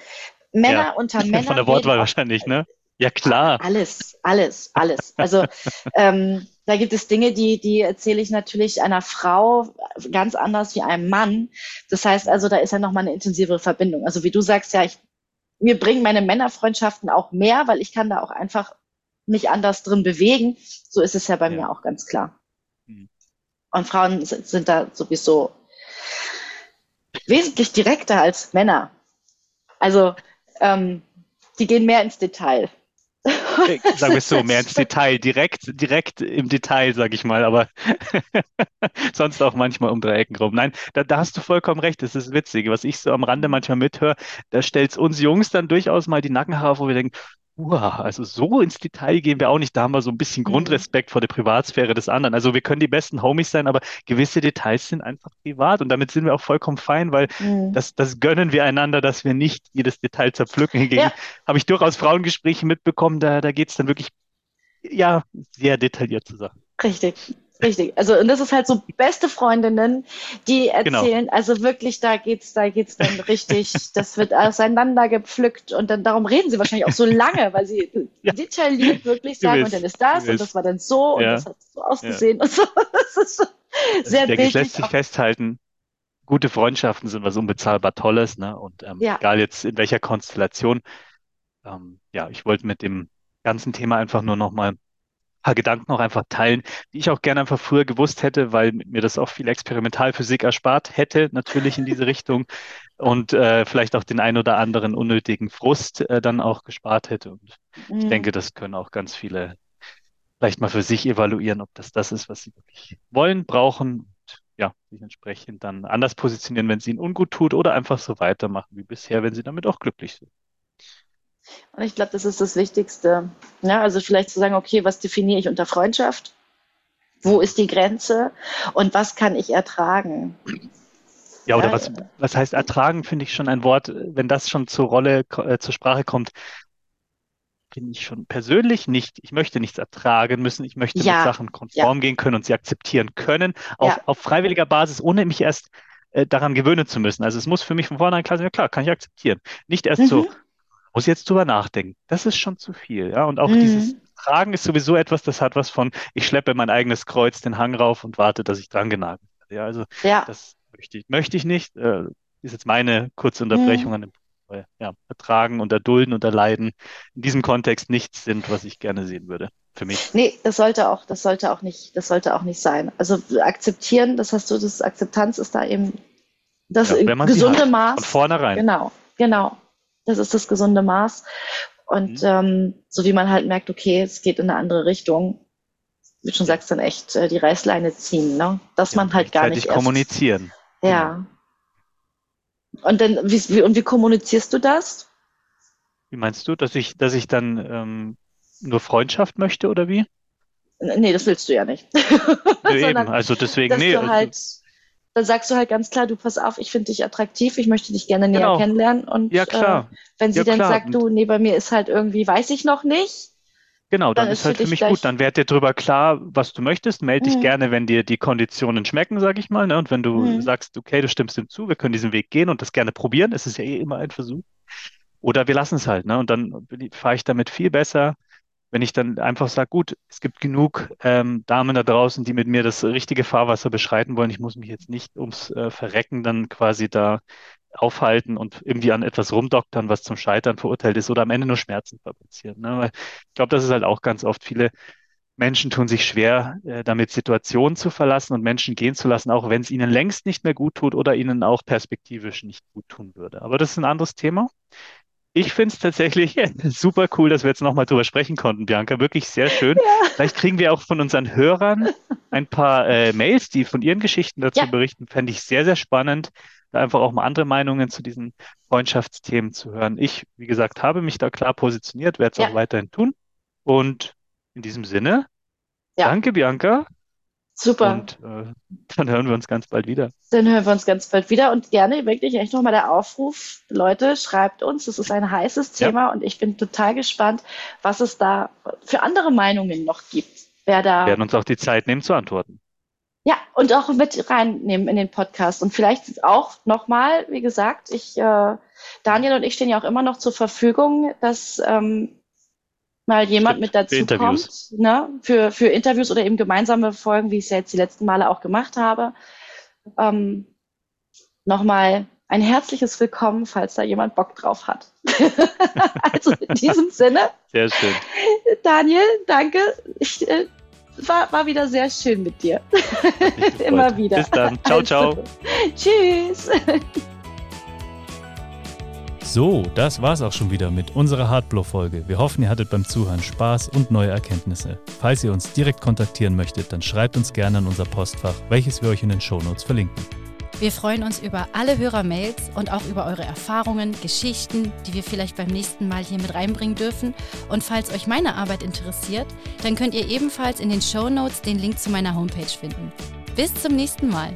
[0.52, 0.92] Männer Ja.
[0.92, 2.66] unter Männern Von der Wortwahl wahrscheinlich, ne?
[2.98, 3.60] Ja, klar.
[3.62, 5.14] alles, alles, alles.
[5.18, 5.46] Also
[5.96, 9.74] ähm, da gibt es Dinge, die, die erzähle ich natürlich einer Frau
[10.12, 11.50] ganz anders wie einem Mann.
[11.90, 14.06] Das heißt also, da ist ja nochmal eine intensivere Verbindung.
[14.06, 15.00] Also wie du sagst, ja, ich,
[15.60, 18.76] mir bringen meine Männerfreundschaften auch mehr, weil ich kann da auch einfach
[19.26, 20.58] mich anders drin bewegen.
[20.90, 21.56] So ist es ja bei Ja.
[21.56, 22.39] mir auch ganz klar.
[23.72, 25.52] Und Frauen sind, da sowieso
[27.28, 28.92] wesentlich direkter als Männer.
[29.80, 30.16] Also
[30.60, 31.02] ähm,
[31.60, 32.70] die gehen mehr ins Detail.
[33.24, 37.44] Äh, Sagen wir es so, mehr ins Detail, direkt, direkt im Detail, sag ich mal,
[37.44, 37.70] aber
[39.14, 40.56] sonst auch manchmal um drei Ecken rum.
[40.56, 42.70] Nein, da, da hast du vollkommen recht, das ist witzig.
[42.70, 44.16] Was ich so am Rande manchmal mithöre,
[44.50, 47.18] da stellt uns Jungs dann durchaus mal die Nackenhaare, auf, wo wir denken,
[47.60, 49.76] Uah, also so ins Detail gehen wir auch nicht.
[49.76, 50.46] Da haben wir so ein bisschen Mhm.
[50.46, 52.34] Grundrespekt vor der Privatsphäre des anderen.
[52.34, 56.10] Also wir können die besten Homies sein, aber gewisse Details sind einfach privat und damit
[56.12, 57.74] sind wir auch vollkommen fein, weil Mhm.
[57.74, 60.80] das, das gönnen wir einander, dass wir nicht jedes Detail zerpflücken.
[60.80, 61.12] Hingegen Ja.
[61.46, 64.08] habe ich durchaus Frauengespräche mitbekommen, da, da geht es dann wirklich
[64.84, 66.58] ja sehr detailliert zur Sache.
[66.84, 67.98] Richtig, richtig.
[67.98, 70.06] Also, und das ist halt so beste Freundinnen,
[70.48, 71.10] die Genau.
[71.10, 76.04] erzählen, also wirklich, da geht's, da geht's dann richtig, das wird auseinander gepflückt und dann
[76.04, 77.92] darum reden sie wahrscheinlich auch so lange, weil sie
[78.24, 78.34] Ja.
[78.34, 81.32] detailliert wirklich sagen, und dann ist das und das war dann so und Ja.
[81.32, 82.64] das hat so ausgesehen und so.
[82.94, 83.48] Das ist schon
[84.06, 84.54] sehr Der bildlich.
[84.54, 85.60] lässt sich festhalten,
[86.26, 88.58] gute Freundschaften sind was unbezahlbar Tolles, ne?
[88.60, 89.20] Und ähm, Ja.
[89.20, 90.82] egal jetzt in welcher Konstellation.
[91.66, 93.10] Ähm, ja, ich wollte mit dem
[93.44, 94.80] ganzen Thema einfach nur noch mal ein
[95.44, 99.02] paar Gedanken auch einfach teilen, die ich auch gerne einfach früher gewusst hätte, weil mir
[99.02, 102.46] das auch viel Experimentalphysik erspart hätte, natürlich in diese Richtung
[102.98, 107.32] und äh, vielleicht auch den ein oder anderen unnötigen Frust äh, dann auch gespart hätte.
[107.32, 108.08] Und ich Mhm.
[108.08, 109.56] denke, das können auch ganz viele
[110.40, 114.44] vielleicht mal für sich evaluieren, ob das das ist, was sie wirklich wollen, brauchen und
[114.58, 118.76] ja, sich entsprechend dann anders positionieren, wenn es ihnen ungut tut oder einfach so weitermachen
[118.78, 120.32] wie bisher, wenn sie damit auch glücklich sind.
[121.74, 123.30] Und ich glaube, das ist das Wichtigste.
[123.62, 126.34] Ja, also vielleicht zu sagen, okay, was definiere ich unter Freundschaft?
[127.24, 128.32] Wo ist die Grenze?
[128.74, 130.36] Und was kann ich ertragen?
[131.46, 134.68] Ja, oder Ja, was, was heißt ertragen, finde ich schon ein Wort, wenn das schon
[134.68, 136.32] zur Rolle, äh, zur Sprache kommt,
[137.72, 139.20] finde ich schon persönlich nicht.
[139.22, 140.64] Ich möchte nichts ertragen müssen.
[140.64, 144.04] Ich möchte Ja, mit Sachen konform gehen können und sie akzeptieren können, auf, Ja.
[144.08, 145.70] auf freiwilliger Basis, ohne mich erst
[146.12, 147.24] äh, daran gewöhnen zu müssen.
[147.24, 149.40] Also es muss für mich von vornherein klar sein, ja klar, kann ich akzeptieren.
[149.68, 150.30] Nicht erst so, Mhm.
[150.94, 151.96] Muss jetzt drüber nachdenken.
[152.08, 153.26] Das ist schon zu viel, ja.
[153.26, 153.60] Und auch Mhm.
[153.60, 157.58] dieses Tragen ist sowieso etwas, das hat was von, ich schleppe mein eigenes Kreuz den
[157.58, 159.56] Hang rauf und warte, dass ich dran genagelt werde.
[159.56, 161.76] Ja, also Ja, das möchte ich, möchte ich nicht.
[161.78, 162.04] Äh,
[162.42, 163.94] ist jetzt meine kurze Unterbrechung Mhm.
[163.94, 164.12] an dem
[164.80, 166.72] ja, ertragen und erdulden und erleiden
[167.14, 169.50] in diesem Kontext nichts sind, was ich gerne sehen würde.
[169.76, 170.10] Für mich.
[170.14, 172.92] nee, das sollte auch, das sollte auch nicht, das sollte auch nicht sein.
[172.98, 175.94] Also akzeptieren, das hast du, das Akzeptanz ist da eben
[176.68, 178.06] das Ja, gesunde hat, Von Maß.
[178.06, 178.58] vornherein.
[178.58, 179.56] Genau, genau.
[180.06, 181.24] Das ist das gesunde Maß.
[181.86, 182.28] Und Mhm.
[182.28, 185.46] ähm, so wie man halt merkt, okay, es geht in eine andere Richtung,
[186.22, 188.60] wie du schon sagst, dann echt äh, die Reißleine ziehen, ne?
[188.76, 190.52] Dass Ja, man halt gar nicht rechtzeitig erst, kommunizieren.
[190.84, 191.26] ja.
[192.84, 195.10] Und dann, wie, wie, und wie kommunizierst du das?
[196.12, 198.18] Wie meinst du, dass ich, dass ich dann ähm,
[198.62, 200.06] nur Freundschaft möchte oder wie?
[200.80, 201.88] Nee, das willst du ja nicht.
[202.64, 204.38] Nö, eben, also deswegen, dass nee, du also, halt,
[205.14, 207.92] dann sagst du halt ganz klar, du pass auf, ich finde dich attraktiv, ich möchte
[207.94, 208.58] dich gerne näher Genau.
[208.58, 209.08] kennenlernen.
[209.08, 209.90] Und Ja, klar.
[209.92, 210.70] Äh, wenn sie Ja, dann klar.
[210.70, 213.30] sagt, du, nee, bei mir ist halt irgendwie, weiß ich noch nicht.
[213.92, 215.04] Genau, dann, Dann ist halt für mich gut.
[215.04, 217.02] Dann werd dir drüber klar, was du möchtest.
[217.02, 217.42] Melde dich Mhm.
[217.42, 219.66] gerne, wenn dir die Konditionen schmecken, sag ich mal.
[219.66, 219.78] Ne?
[219.80, 220.42] Und wenn du Mhm.
[220.42, 223.34] sagst, okay, du stimmst dem zu, wir können diesen Weg gehen und das gerne probieren.
[223.34, 224.44] Es ist ja eh immer ein Versuch.
[225.22, 226.06] Oder wir lassen es halt.
[226.06, 226.18] Ne?
[226.20, 228.16] Und dann fahre ich damit viel besser,
[228.72, 232.48] wenn ich dann einfach sage, gut, es gibt genug ähm, Damen da draußen, die mit
[232.48, 234.30] mir das richtige Fahrwasser beschreiten wollen.
[234.30, 237.20] Ich muss mich jetzt nicht ums äh, Verrecken dann quasi da
[237.74, 241.58] aufhalten und irgendwie an etwas rumdoktern, was zum Scheitern verurteilt ist oder am Ende nur
[241.58, 242.60] Schmerzen fabrizieren.
[242.62, 242.90] Ne?
[242.94, 244.72] Ich glaube, das ist halt auch ganz oft viele
[245.38, 249.50] Menschen tun sich schwer, äh, damit Situationen zu verlassen und Menschen gehen zu lassen, auch
[249.50, 253.14] wenn es ihnen längst nicht mehr gut tut oder ihnen auch perspektivisch nicht gut tun
[253.16, 253.42] würde.
[253.42, 254.50] Aber das ist ein anderes Thema.
[255.34, 259.00] Ich finde es tatsächlich super cool, dass wir jetzt nochmal drüber sprechen konnten, Bianca.
[259.00, 259.78] Wirklich sehr schön.
[260.16, 261.90] Vielleicht kriegen wir auch von unseren Hörern
[262.32, 264.66] ein paar äh, Mails, die von ihren Geschichten dazu Ja.
[264.66, 265.08] berichten.
[265.08, 266.30] Fände ich sehr, sehr spannend,
[266.72, 268.34] da einfach auch mal andere Meinungen zu diesen
[268.68, 269.98] Freundschaftsthemen zu hören.
[269.98, 272.50] Ich, wie gesagt, habe mich da klar positioniert, werde es Ja.
[272.50, 273.14] auch weiterhin tun.
[273.64, 274.14] Und
[274.56, 275.26] in diesem Sinne,
[275.98, 276.06] Ja.
[276.06, 276.86] danke, Bianca.
[277.62, 277.92] Super.
[277.94, 278.54] Und äh,
[278.96, 280.12] dann hören wir uns ganz bald wieder.
[280.32, 284.16] Dann hören wir uns ganz bald wieder und gerne wirklich echt nochmal der Aufruf, Leute,
[284.16, 285.88] schreibt uns, das ist ein heißes Ja.
[285.88, 287.44] Thema und ich bin total gespannt,
[287.82, 288.50] was es da
[288.86, 290.40] für andere Meinungen noch gibt.
[290.66, 292.62] Wer da, Wir werden uns auch die Zeit nehmen zu antworten.
[293.26, 298.18] ja, und auch mit reinnehmen in den Podcast und vielleicht auch nochmal, wie gesagt, ich,
[298.18, 298.56] äh,
[299.04, 302.19] Daniel und ich stehen ja auch immer noch zur Verfügung, dass ähm,
[303.10, 307.32] mal jemand Stimmt, mit dazu für kommt, ne, für, für Interviews oder eben gemeinsame Folgen,
[307.32, 309.14] wie ich es ja jetzt die letzten Male auch gemacht habe.
[309.98, 310.46] Ähm,
[311.50, 314.86] Nochmal ein herzliches Willkommen, falls da jemand Bock drauf hat.
[316.14, 317.96] also in diesem Sinne, Sehr schön.
[318.62, 319.58] Daniel, danke.
[319.98, 320.46] Ich, äh,
[320.98, 322.62] war, war wieder sehr schön mit dir.
[323.66, 324.18] Immer wieder.
[324.18, 324.60] Bis dann.
[324.64, 325.10] Ciao, ciao.
[325.10, 325.24] Also,
[325.76, 326.52] tschüss.
[329.32, 332.06] So, das war's auch schon wieder mit unserer Hardblow-Folge.
[332.08, 334.80] Wir hoffen, ihr hattet beim Zuhören Spaß und neue Erkenntnisse.
[335.00, 338.90] Falls ihr uns direkt kontaktieren möchtet, dann schreibt uns gerne an unser Postfach, welches wir
[338.90, 340.04] euch in den Shownotes verlinken.
[340.60, 345.38] Wir freuen uns über alle Hörermails und auch über eure Erfahrungen, Geschichten, die wir vielleicht
[345.38, 347.14] beim nächsten Mal hier mit reinbringen dürfen.
[347.50, 349.28] Und falls euch meine Arbeit interessiert,
[349.62, 352.92] dann könnt ihr ebenfalls in den Show Notes den Link zu meiner Homepage finden.
[353.36, 354.36] Bis zum nächsten Mal.